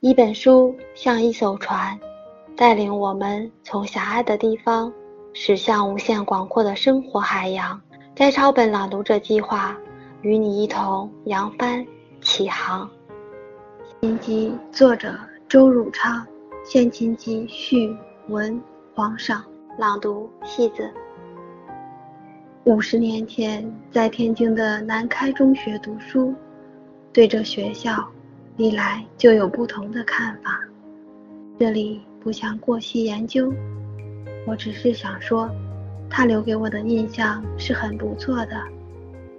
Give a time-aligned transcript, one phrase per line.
[0.00, 2.00] 一本书像一艘船，
[2.56, 4.90] 带领我们从狭隘的地方
[5.34, 7.78] 驶向无限广阔的生活海洋。
[8.14, 9.76] 摘抄本朗读者计划，
[10.22, 11.86] 与你一同扬帆
[12.22, 12.90] 起航。
[14.00, 15.14] 心机作者
[15.46, 16.26] 周汝昌，
[16.64, 17.94] 献琴集序
[18.28, 18.58] 文
[18.94, 19.44] 皇上
[19.76, 20.90] 朗读戏子。
[22.64, 26.34] 五十年前，在天津的南开中学读书，
[27.12, 28.02] 对这学校，
[28.60, 30.60] 历来就有不同的看法。
[31.58, 33.50] 这里不想过细研究，
[34.46, 35.50] 我只是想说。
[36.10, 38.60] 他留给我的印象是很不错的，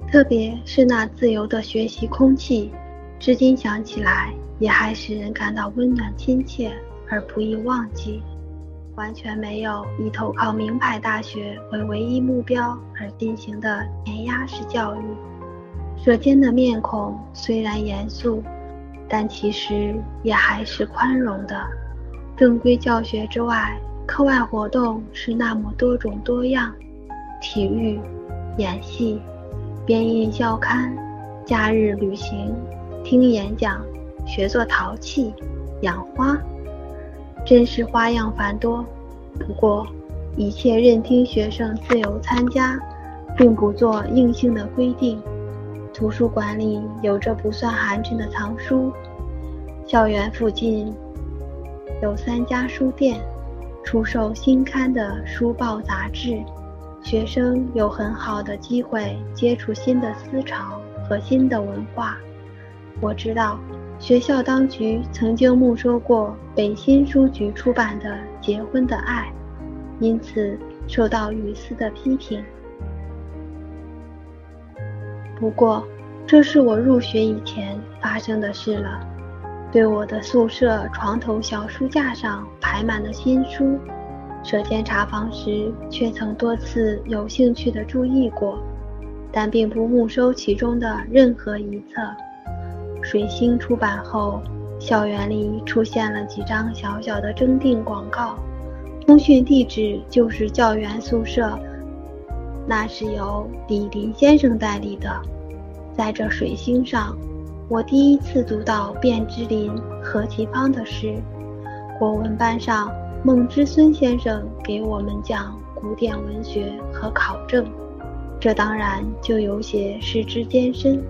[0.09, 2.71] 特别是那自由的学习空气，
[3.19, 6.71] 至今想起来也还使人感到温暖亲切
[7.09, 8.23] 而不易忘记。
[8.95, 15.01] 完全没有以投靠名牌大学为唯一目标而进行的填鸭式教育。
[15.97, 18.41] 舌尖的面孔虽然严肃，
[19.11, 19.93] 但其实
[20.23, 21.61] 也还是宽容的。
[22.37, 23.77] 正规教学之外。
[24.07, 26.73] 课外活动是那么多种多样，
[27.39, 27.97] 体育、
[28.57, 29.21] 演戏、
[29.85, 30.93] 编印校刊、
[31.45, 32.53] 假日旅行、
[33.05, 33.81] 听演讲、
[34.27, 35.33] 学做陶器、
[35.83, 36.37] 养花，
[37.45, 38.83] 真是花样繁多。
[39.39, 39.87] 不过，
[40.35, 42.77] 一切任听学生自由参加，
[43.37, 45.21] 并不做硬性的规定。
[45.93, 48.91] 图书馆里有着不算寒碜的藏书，
[49.85, 50.93] 校园附近
[52.01, 53.19] 有三家书店。
[53.83, 56.39] 出售新刊的书报杂志，
[57.01, 62.15] 学生有很好的机会接触新的思潮和新的文化。
[63.01, 63.59] 我知道
[63.97, 69.33] 学校当局曾经没收过北新书局出版的《结婚的爱》，
[69.99, 70.55] 因此
[70.87, 72.41] 受到雨丝的批评。
[75.39, 75.83] 不过，
[76.27, 79.07] 这是我入学以前发生的事了。
[79.71, 83.79] 对我的宿舍床头小书架上排满了新书，
[84.43, 88.61] 舍监查房时却曾多次有兴趣地注意过，
[89.31, 92.01] 但并不没收其中的任何一册。
[93.01, 94.41] 水星出版后，
[94.77, 98.37] 校园里出现了几张小小的征订广告，
[99.07, 101.57] 通讯地址就是教员宿舍，
[102.67, 105.09] 那是由李林先生代理的。
[105.93, 107.17] 在这水星上。
[107.71, 109.71] 我第一次读到卞之琳、
[110.03, 111.15] 何其芳的诗，
[111.97, 112.91] 国文班上
[113.23, 117.65] 孟之孙先生给我们讲古典文学和考证，
[118.41, 121.01] 这当然就有些失之艰深，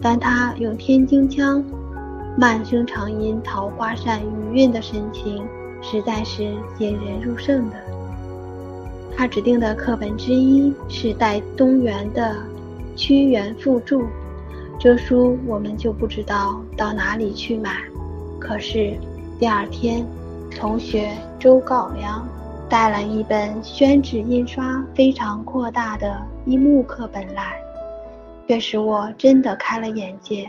[0.00, 1.64] 但他用天津腔，
[2.36, 5.44] 慢声长吟桃花扇余韵的神情，
[5.82, 6.44] 实在是
[6.78, 7.76] 引人入胜的。
[9.16, 12.36] 他指定的课本之一是戴东原的
[12.96, 14.02] 《屈原赋注》。
[14.78, 17.78] 这书我们就不知道到哪里去买。
[18.38, 18.96] 可是
[19.36, 20.06] 第二天，
[20.56, 22.26] 同学周告良
[22.68, 27.60] 带了一本宣纸印刷非常扩大的一木课本来，
[28.46, 30.48] 却使我真的开了眼界。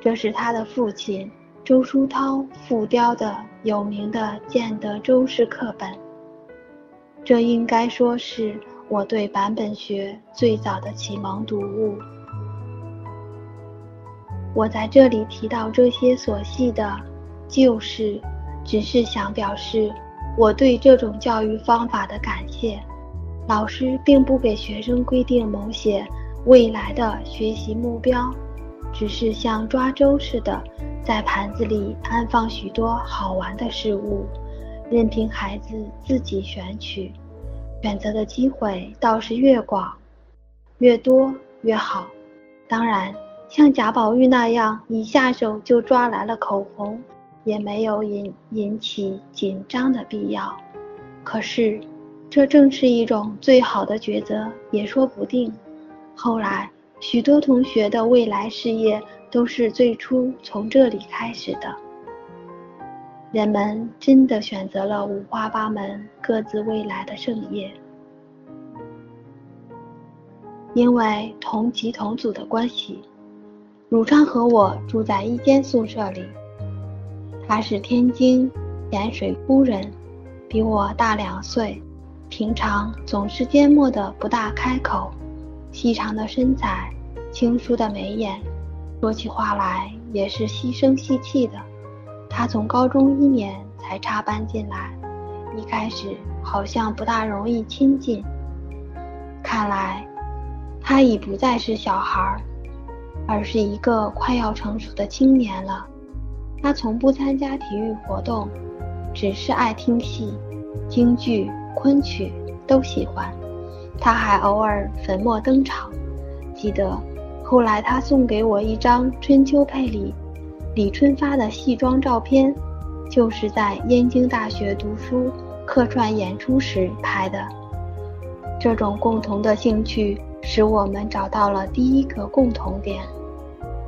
[0.00, 1.30] 这是他的父亲
[1.62, 5.86] 周书涛复雕的有名的建德周氏课本。
[7.22, 11.98] 这应该说是我对版本学最早的启蒙读物。
[14.52, 16.96] 我在这里提到这些琐细的，
[17.48, 18.20] 就是，
[18.64, 19.92] 只是想表示
[20.36, 22.80] 我对这种教育方法的感谢。
[23.46, 26.04] 老师并不给学生规定某些
[26.46, 28.34] 未来的学习目标，
[28.92, 30.60] 只是像抓周似的，
[31.04, 34.26] 在盘子里安放许多好玩的事物，
[34.90, 35.74] 任凭孩子
[36.04, 37.12] 自己选取，
[37.82, 39.92] 选择的机会倒是越广、
[40.78, 42.08] 越多越好。
[42.68, 43.14] 当然。
[43.50, 47.02] 像贾宝玉那样一下手就抓来了口红，
[47.42, 50.56] 也没有引引起紧张的必要。
[51.24, 51.80] 可是，
[52.30, 55.52] 这正是一种最好的抉择，也说不定。
[56.14, 59.02] 后来，许多同学的未来事业
[59.32, 61.74] 都是最初从这里开始的。
[63.32, 67.68] 人们真的选择了五花八门、各自未来的盛业，
[70.72, 73.02] 因为同级同组的关系。
[73.90, 76.24] 汝昌和我住在一间宿舍里，
[77.48, 78.48] 他是天津
[78.92, 79.92] 盐水沽人，
[80.48, 81.82] 比我大两岁，
[82.28, 85.10] 平常总是缄默的不大开口，
[85.72, 86.88] 细长的身材，
[87.32, 88.40] 清疏的眉眼，
[89.00, 91.54] 说起话来也是细声细气的。
[92.28, 94.96] 他从高中一年才插班进来，
[95.56, 96.14] 一开始
[96.44, 98.22] 好像不大容易亲近，
[99.42, 100.06] 看来
[100.80, 102.40] 他已不再是小孩儿。
[103.26, 105.86] 而是一个快要成熟的青年了。
[106.62, 108.48] 他从不参加体育活动，
[109.14, 110.34] 只是爱听戏，
[110.88, 112.32] 京剧、昆曲
[112.66, 113.32] 都喜欢。
[113.98, 115.90] 他还偶尔粉墨登场。
[116.54, 116.98] 记得
[117.42, 120.14] 后来他送给我一张春秋配里
[120.74, 122.54] 李春发的戏装照片，
[123.10, 125.32] 就是在燕京大学读书
[125.66, 127.38] 客串演出时拍的。
[128.60, 133.02] 这种共同的兴趣使我们找到了第一个共同点。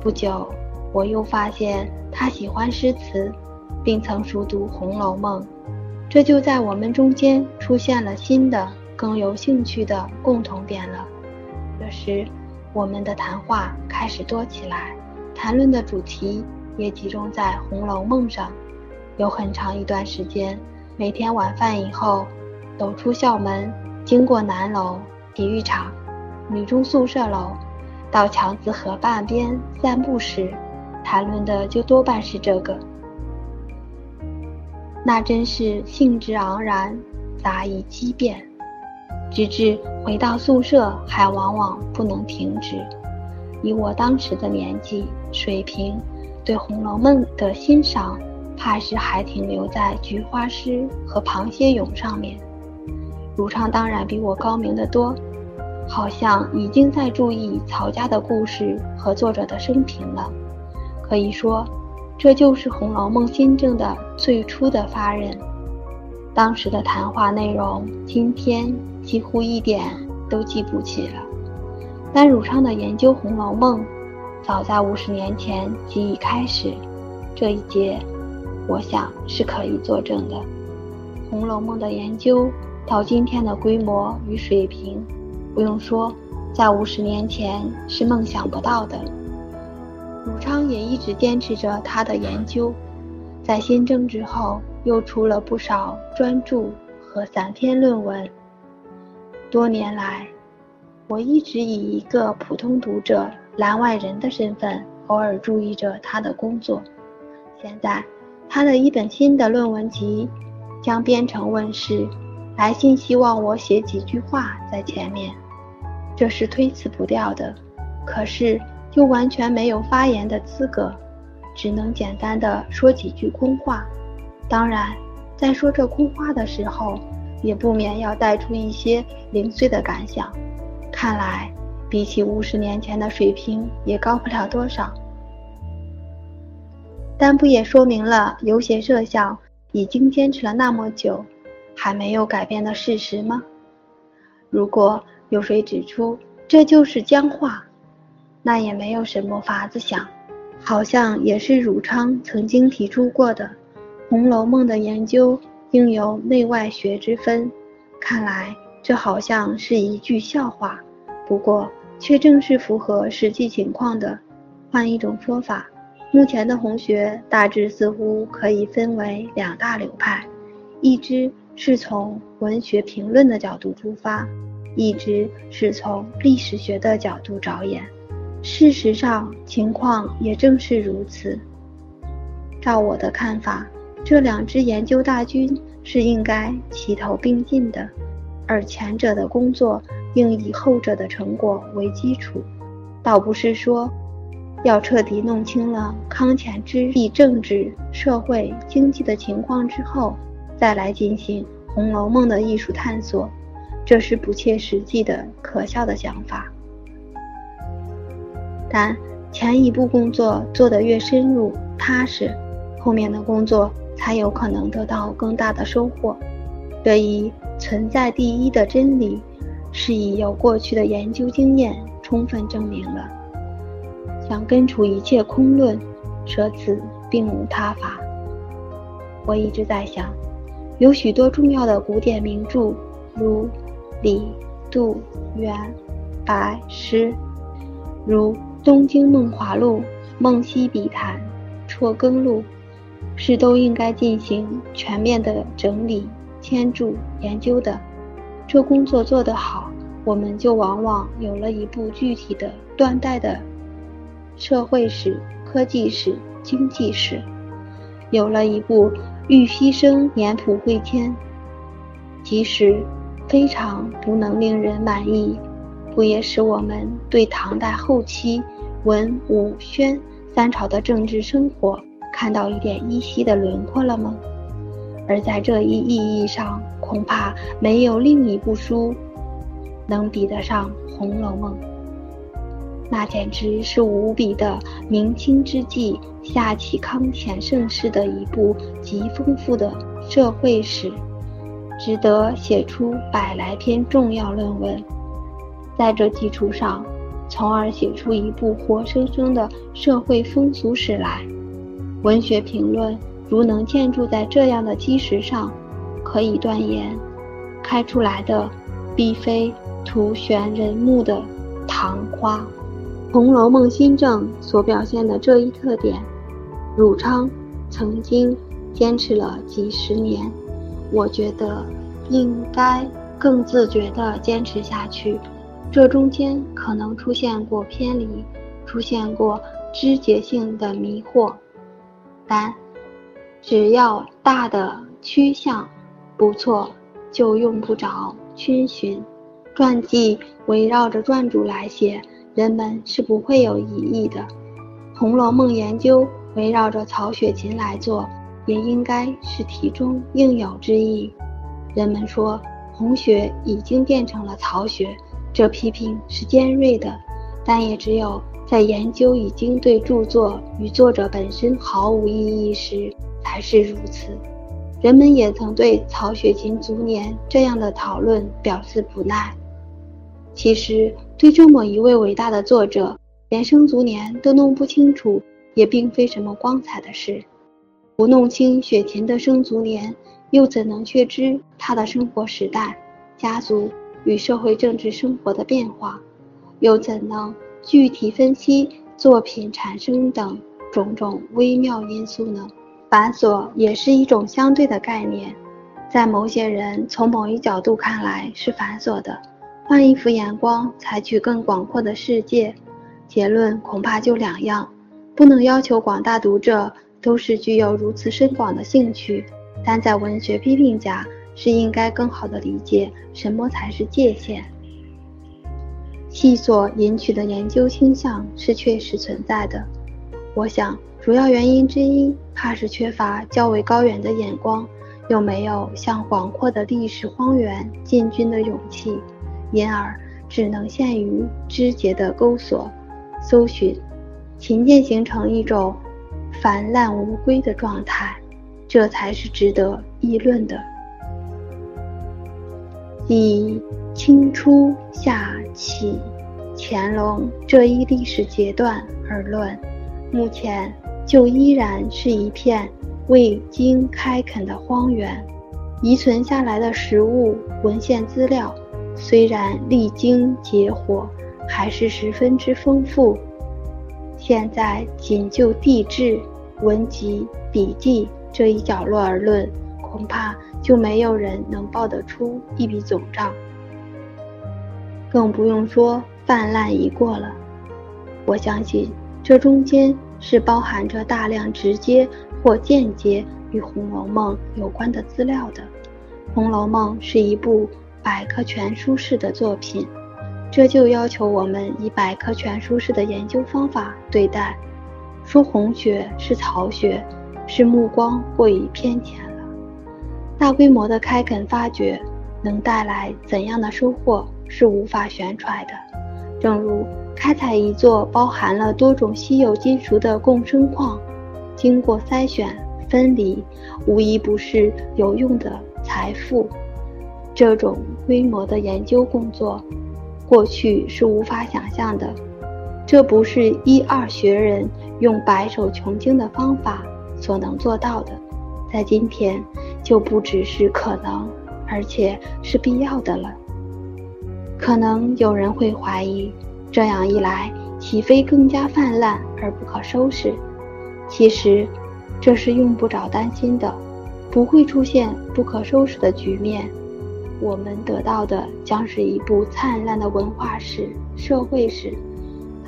[0.01, 0.47] 不久，
[0.91, 3.31] 我又发现他喜欢诗词，
[3.83, 5.41] 并曾熟读《红楼梦》，
[6.09, 11.07] 这就在我们中间出现了新的、更有兴趣的共同点了。
[11.79, 12.25] 这时，
[12.73, 14.95] 我们的谈话开始多起来，
[15.33, 16.43] 谈论的主题
[16.77, 18.51] 也集中在《红楼梦》上。
[19.17, 20.59] 有很长一段时间，
[20.97, 22.25] 每天晚饭以后，
[22.77, 23.71] 走出校门。
[24.05, 24.99] 经过南楼
[25.33, 25.89] 体育场、
[26.49, 27.51] 女中宿舍楼，
[28.11, 30.53] 到强子河畔边散步时，
[31.03, 32.77] 谈论的就多半是这个。
[35.05, 36.97] 那真是兴致盎然，
[37.37, 38.45] 杂以激变，
[39.31, 42.77] 直至回到宿舍还往往不能停止。
[43.61, 45.99] 以我当时的年纪水平，
[46.45, 48.19] 对《红楼梦》的欣赏，
[48.55, 52.37] 怕是还停留在菊花诗和螃蟹咏上面。
[53.35, 55.15] 如昌当然比我高明得多，
[55.87, 60.31] 好像已经在注意曹家的故事和作者的生平了。
[61.01, 61.65] 可以说，
[62.17, 65.37] 这就是《红楼梦》新政的最初的发轫。
[66.33, 69.83] 当时的谈话内容，今天几乎一点
[70.29, 71.21] 都记不起了。
[72.13, 73.79] 但汝昌的研究《红楼梦》，
[74.41, 76.73] 早在五十年前即已开始。
[77.35, 77.99] 这一节，
[78.67, 80.35] 我想是可以作证的。
[81.29, 82.49] 《红楼梦》的研究。
[82.85, 85.01] 到今天的规模与水平，
[85.53, 86.13] 不用说，
[86.53, 88.97] 在五十年前是梦想不到的。
[90.25, 92.73] 鲁昌也一直坚持着他的研究，
[93.43, 96.63] 在新政之后，又出了不少专著
[97.05, 98.27] 和散篇论文。
[99.51, 100.27] 多年来，
[101.07, 106.81] 我一直以一个普通读者、栏外人的身份，偶尔注意着他的工作。
[107.61, 108.03] 现在，
[108.49, 110.27] 他的一本新的论文集
[110.81, 112.07] 将编成问世。
[112.55, 115.33] 来信希望我写几句话在前面，
[116.15, 117.53] 这是推辞不掉的。
[118.05, 118.59] 可是
[118.93, 120.93] 又完全没有发言的资格，
[121.55, 123.85] 只能简单的说几句空话。
[124.49, 124.93] 当然，
[125.37, 126.99] 在说这空话的时候，
[127.41, 130.31] 也不免要带出一些零碎的感想。
[130.91, 131.51] 看来，
[131.89, 134.93] 比起五十年前的水平，也高不了多少。
[137.17, 139.37] 但不也说明了有些设想
[139.71, 141.23] 已经坚持了那么久？
[141.75, 143.41] 还没有改变的事实吗？
[144.53, 146.15] 如果有谁指出
[146.47, 147.65] 这就是僵化，
[148.43, 150.07] 那也没有什么法子想。
[150.61, 153.45] 好像也是汝昌曾经提出过的，
[154.09, 155.37] 《红楼梦》的研究
[155.71, 157.51] 应有内外学之分。
[157.99, 160.79] 看来这好像是一句笑话，
[161.27, 161.67] 不过
[161.97, 164.17] 却正是符合实际情况的。
[164.71, 165.67] 换一种说法，
[166.11, 170.23] 目前的红学大致似乎可以分为两大流派，
[170.79, 171.31] 一支。
[171.55, 174.27] 是从文学评论的角度出发，
[174.75, 177.83] 一直是从历史学的角度着眼。
[178.41, 181.39] 事实上，情况也正是如此。
[182.59, 183.67] 照我的看法，
[184.03, 187.87] 这两支研究大军是应该齐头并进的，
[188.47, 189.81] 而前者的工作
[190.15, 192.41] 应以后者的成果为基础，
[193.03, 193.89] 倒不是说
[194.63, 200.17] 要彻底弄清了康乾之役政治、社会、经济的情况之后。
[200.55, 203.29] 再来进行《红楼梦》的艺术探索，
[203.83, 206.45] 这是不切实际的可笑的想法。
[208.69, 208.95] 但
[209.31, 212.31] 前一步工作做得越深入踏实，
[212.79, 216.15] 后面的工作才有可能得到更大的收获。
[216.83, 219.21] 这一存在第一的真理，
[219.71, 223.09] 是已有过去的研究经验充分证明了。
[224.27, 225.79] 想根除一切空论，
[226.25, 227.99] 舍此并无他法。
[229.25, 230.05] 我一直在想。
[230.83, 232.73] 有许多重要的古典名著，
[233.15, 233.47] 如
[234.01, 234.27] 李、
[234.69, 235.01] 杜、
[235.37, 235.55] 元、
[236.25, 237.13] 白、诗，
[238.05, 238.33] 如
[238.65, 239.77] 《东京梦华录》
[240.19, 241.15] 《梦溪笔谈》
[241.69, 242.41] 《辍耕录》，
[243.15, 246.05] 是都应该进行全面的整理、
[246.41, 247.79] 签注、研究的。
[248.45, 249.71] 这工作做得好，
[250.03, 253.39] 我们就往往有了一部具体的断代的
[254.35, 256.13] 社会史、科技史、
[256.43, 257.21] 经济史，
[258.11, 258.91] 有了一部。
[259.27, 261.15] 欲牺牲年谱会迁，
[262.23, 262.83] 即使
[263.27, 265.39] 非常不能令人满意，
[265.95, 268.43] 不也使我们对唐代后期
[268.83, 269.99] 文武宣
[270.35, 271.79] 三朝的政治生活
[272.11, 274.13] 看到一点依稀的轮廓了吗？
[275.07, 278.93] 而在这一意义上，恐怕没有另一部书
[279.87, 281.53] 能比得上《红楼梦》。
[282.93, 289.73] 那简直是无比的明清之际下启康乾盛世的一部极丰富的
[290.07, 290.91] 社会史，
[291.79, 294.79] 值得写出百来篇重要论文。
[295.75, 296.85] 在这基础上，
[297.27, 301.25] 从而写出一部活生生的社会风俗史来。
[302.03, 302.95] 文学评论
[303.27, 305.51] 如能建筑在这样的基石上，
[306.03, 306.95] 可以断言，
[307.63, 308.47] 开出来的
[308.95, 309.51] 必非
[309.83, 311.19] 图悬人目的
[311.67, 312.37] 昙花。
[313.13, 316.01] 《红楼梦》新政所表现的这一特点，
[316.75, 317.29] 汝昌
[317.69, 318.35] 曾经
[318.73, 320.31] 坚持了几十年，
[320.91, 321.63] 我觉得
[322.09, 322.83] 应该
[323.19, 325.19] 更自觉地坚持下去。
[325.71, 328.07] 这中间可能出现过偏离，
[328.65, 329.39] 出现过
[329.71, 331.31] 枝节性的迷惑，
[332.27, 332.51] 但
[333.43, 335.69] 只要大的趋向
[336.17, 336.67] 不错，
[337.11, 338.99] 就用不着逡巡。
[339.53, 340.17] 传记
[340.47, 342.01] 围绕着传主来写。
[342.35, 344.19] 人们是不会有异议的，
[344.97, 348.09] 《红楼梦》研究围绕着曹雪芹来做，
[348.47, 351.13] 也应该是题中应有之意。
[351.75, 352.41] 人们说
[352.73, 354.87] 红学已经变成了曹学，
[355.31, 356.91] 这批评是尖锐的，
[357.45, 362.91] 但也只有在研究已经对著作与作者本身毫无意义时，
[363.23, 364.07] 才是如此。
[364.81, 369.31] 人们也曾对曹雪芹卒年这样的讨论表示不耐。
[370.33, 372.99] 其实，对这么一位伟大的作者，
[373.29, 375.21] 连生卒年都弄不清楚，
[375.53, 377.23] 也并非什么光彩的事。
[377.95, 379.95] 不弄清雪芹的生卒年，
[380.31, 382.77] 又怎能确知他的生活时代、
[383.15, 383.71] 家族
[384.03, 385.97] 与社会政治生活的变化？
[386.59, 390.37] 又怎能具体分析作品产生等
[390.73, 392.45] 种种微妙因素呢？
[392.89, 395.33] 繁琐也是一种相对的概念，
[395.89, 399.17] 在某些人从某一角度看来是繁琐的。
[399.73, 402.53] 换一副眼光，采取更广阔的世界，
[403.07, 404.69] 结论恐怕就两样。
[405.15, 409.25] 不能要求广大读者都是具有如此深广的兴趣，
[409.65, 411.03] 但在文学批评家
[411.33, 414.45] 是应该更好地理解什么才是界限。
[416.07, 419.59] 细所引取的研究倾向是确实存在的。
[420.35, 424.67] 我想，主要原因之一，怕是缺乏较为高远的眼光，
[425.09, 428.99] 又没有向广阔的历史荒原进军的勇气。
[429.53, 432.69] 因而只能限于枝节的钩索、
[433.21, 433.79] 搜寻，
[434.37, 435.73] 琴键形成一种
[436.41, 438.15] 泛滥无归的状态，
[438.67, 440.59] 这才是值得议论的。
[443.07, 443.61] 以
[443.93, 445.99] 清初夏启、
[446.57, 449.55] 乾隆这一历史阶段而论，
[450.11, 450.73] 目前
[451.05, 452.67] 就依然是一片
[453.07, 455.23] 未经开垦的荒原，
[455.83, 458.55] 遗存下来的实物文献资料。
[458.95, 461.09] 虽然历经劫火，
[461.49, 463.17] 还是十分之丰富。
[464.17, 466.19] 现在仅就地质、
[466.61, 469.49] 文集、笔记这一角落而论，
[469.81, 473.33] 恐怕就没有人能报得出一笔总账。
[475.11, 477.33] 更不用说泛滥已过了。
[478.25, 478.89] 我相信
[479.21, 482.07] 这中间是包含着大量直接
[482.41, 485.61] 或间接与《红楼梦》有关的资料的。
[486.33, 487.67] 《红楼梦》是一部。
[488.03, 489.87] 百科全书式的作品，
[490.51, 494.57] 这就要求我们以百科全书式的研究方法对待。
[495.25, 497.01] 说红学是曹学，
[497.47, 499.43] 是目光过于偏浅了。
[500.37, 501.97] 大规模的开垦发掘
[502.43, 505.71] 能带来怎样的收获，是无法悬揣的。
[506.41, 510.99] 正如开采一座包含了多种稀有金属的共生矿，
[511.55, 512.53] 经过筛选
[512.89, 513.41] 分离，
[513.87, 516.49] 无一不是有用的财富。
[517.35, 519.63] 这种规模的研究工作，
[520.27, 522.13] 过去是无法想象的。
[522.85, 526.83] 这不是一二学人用白手穷经的方法
[527.15, 528.11] 所能做到的，
[528.71, 529.41] 在今天
[529.81, 531.27] 就不只是可能，
[531.67, 533.33] 而且是必要的了。
[534.57, 536.31] 可能有人会怀疑，
[536.71, 540.33] 这样一来，岂非更加泛滥而不可收拾？
[541.09, 541.67] 其实，
[542.21, 543.73] 这是用不着担心的，
[544.29, 546.69] 不会出现不可收拾的局面。
[547.43, 551.93] 我们得到的将是一部灿烂的文化史、社会史，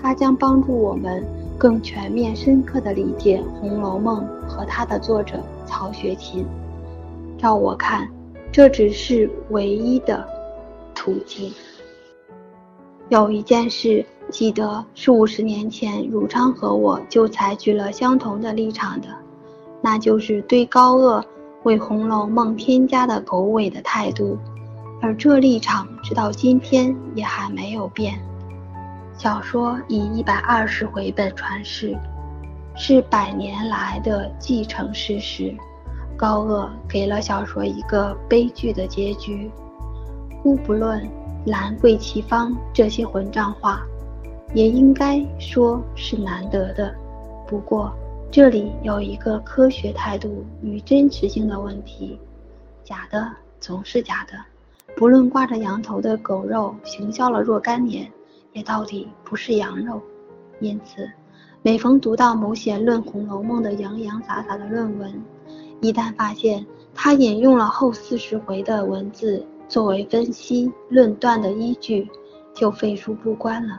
[0.02, 1.26] 它将帮助我们
[1.58, 6.46] 更全面、深刻地理解《红楼梦》和它的作者曹雪芹。
[7.38, 8.06] 照我看，
[8.52, 10.28] 这只是唯一的
[10.94, 11.54] 途径。
[13.08, 19.08] 有一件事记得是五十年前，汝昌和我就采取了相同的立场的。
[19.82, 21.24] 那就是对高鹗
[21.64, 24.38] 为《红楼梦》添加的狗尾的态度，
[25.02, 28.20] 而这立场直到今天也还没有变。
[29.18, 31.98] 小说以一百二十回本传世，
[32.76, 35.56] 是百年来的继承事实。
[36.18, 39.52] 高鹗给了小说一个悲剧的结局。
[40.42, 41.06] 姑不论
[41.46, 43.82] 兰桂齐芳这些混账话，
[44.54, 46.94] 也应该说是难得的。
[47.48, 47.94] 不过
[48.32, 52.20] 这里有一个科学态度与真实性的问题：
[52.84, 54.34] 假的总是假的，
[54.96, 58.10] 不论挂着羊头的狗肉行销了若干年，
[58.54, 60.02] 也到底不是羊肉。
[60.62, 61.10] 因此，
[61.62, 65.22] 每逢读到某些论《红楼梦》的洋洋洒洒的论文，
[65.82, 72.10] 一旦发现他引用了后四十回的文字作为分析论断的依据，
[72.54, 73.78] 就废书不观了。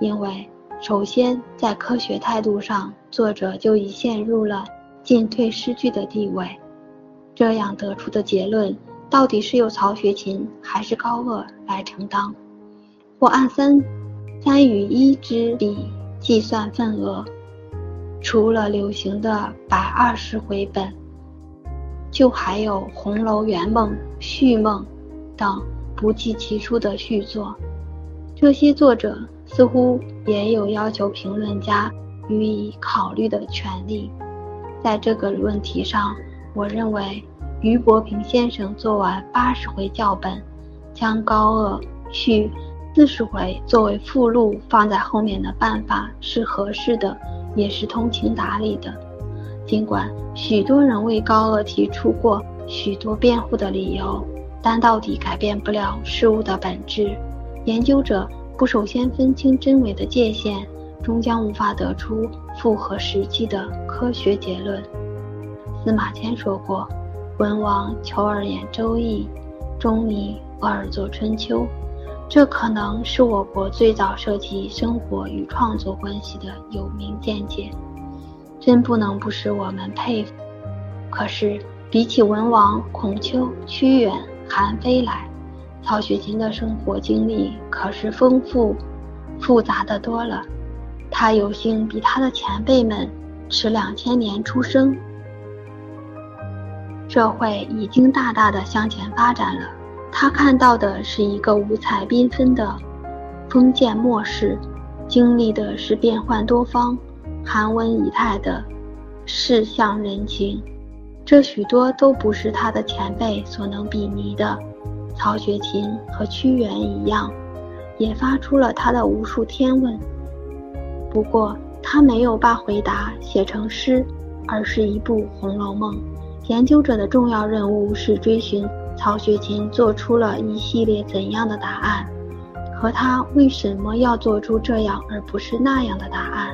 [0.00, 0.48] 因为
[0.80, 4.64] 首先在科学态度上，作者就已陷入了
[5.04, 6.48] 进退失据的地位。
[7.32, 8.76] 这样得出的结论，
[9.12, 12.32] 到底是由曹雪芹还是高鹗来承担？
[13.20, 13.78] 或按三
[14.42, 15.76] 三与一之比
[16.18, 17.22] 计算份额，
[18.22, 20.90] 除了流行的百二十回本。
[22.10, 24.82] 就还有《红楼圆梦》《续梦》
[25.36, 25.62] 等
[25.94, 27.54] 不计其数的续作，
[28.34, 31.92] 这些作者似乎也有要求评论家
[32.30, 34.10] 予以考虑的权利。
[34.82, 36.14] 在这个问题上，
[36.54, 37.22] 我认为
[37.62, 40.42] 俞伯平先生做完八十回校本，
[40.92, 42.50] 将高鹗续
[42.92, 47.16] 四十回作为附录放在后面的办法是合适的，
[47.54, 48.92] 也是通情达理的。
[49.64, 54.26] 尽管许多人为高鹗提出过许多辩护的理由，
[54.60, 57.16] 但到底改变不了事物的本质。
[57.64, 58.28] 研究者
[58.58, 60.66] 不首先分清真伪的界限，
[61.00, 62.28] 终将无法得出
[62.58, 64.82] 符合实际的科学结论。
[65.84, 66.88] 司马迁说过
[67.42, 69.28] ：“文王求而言《周易》，
[69.76, 71.62] 仲尼偶尔作《春秋》。”
[72.30, 77.68] 这可能是我国最早涉及生活与创作关系的有名见解。
[78.60, 80.32] 真不能不使我们佩服。
[81.10, 84.16] 可是，比起文王、孔丘、屈原、
[84.48, 85.28] 韩非来，
[85.82, 88.76] 曹雪芹的生活经历可是丰富、
[89.40, 90.44] 复杂的多了。
[91.10, 93.10] 他有幸比他的前辈们
[93.48, 94.96] 迟两千年出生，
[97.12, 99.68] 社会已经大大的向前发展了。
[100.10, 102.74] 他看到的是一个五彩缤纷的
[103.50, 104.58] 封建末世，
[105.06, 106.96] 经历的是变幻多方。
[107.44, 108.64] 寒温以泰的
[109.26, 110.62] 世相人情，
[111.22, 114.58] 这许多都不是他的前辈所能比拟的。
[115.14, 117.30] 曹雪芹和屈原一样，
[117.98, 120.00] 也发出了他的无数天问。
[121.10, 124.02] 不过，他没有把回答写成诗，
[124.48, 125.94] 而是一部《红楼梦》。
[126.48, 132.06] 研究者的重要任务是追寻曹雪芹做出了一系列怎样的答案，
[132.80, 136.48] 和他为什么要做出这样而不是那样的答案。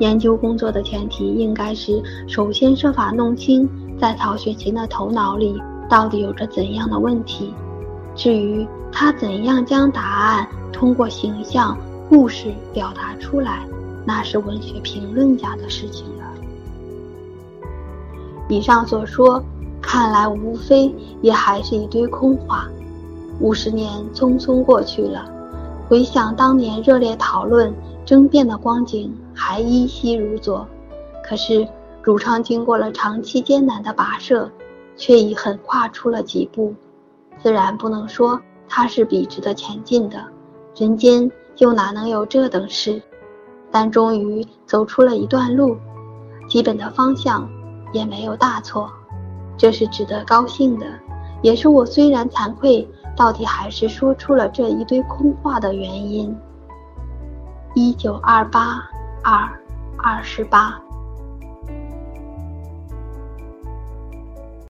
[0.00, 7.54] 研究工作的前提应该是首先设法弄清在曹雪芹的头脑里到底有着怎样的问题，
[8.16, 11.76] 至于他怎样将答案通过形象、
[12.08, 13.60] 故事表达出来，
[14.04, 16.23] 那是文学评论家的事情了。
[18.48, 19.42] 以上所说，
[19.80, 22.68] 看来无非也还是一堆空话。
[23.40, 25.24] 五十年匆匆过去了，
[25.88, 27.72] 回想当年热烈讨论。
[28.04, 30.68] 争辩的光景还依稀如昨，
[31.26, 31.66] 可是
[32.02, 34.50] 汝昌经过了长期艰难的跋涉，
[34.94, 36.74] 却已很跨出了几步。
[37.42, 40.22] 自然不能说他是笔直的前进的，
[40.76, 43.00] 人间又哪能有这等事？
[43.70, 45.74] 但终于走出了一段路，
[46.46, 47.48] 基本的方向
[47.94, 48.92] 也没有大错，
[49.56, 50.86] 这是值得高兴的，
[51.40, 56.36] 也是我虽然惭愧，到底还是说出了这一堆空话的原因。
[57.74, 58.84] 一九二八
[59.22, 59.48] 二
[59.96, 60.83] 二十八。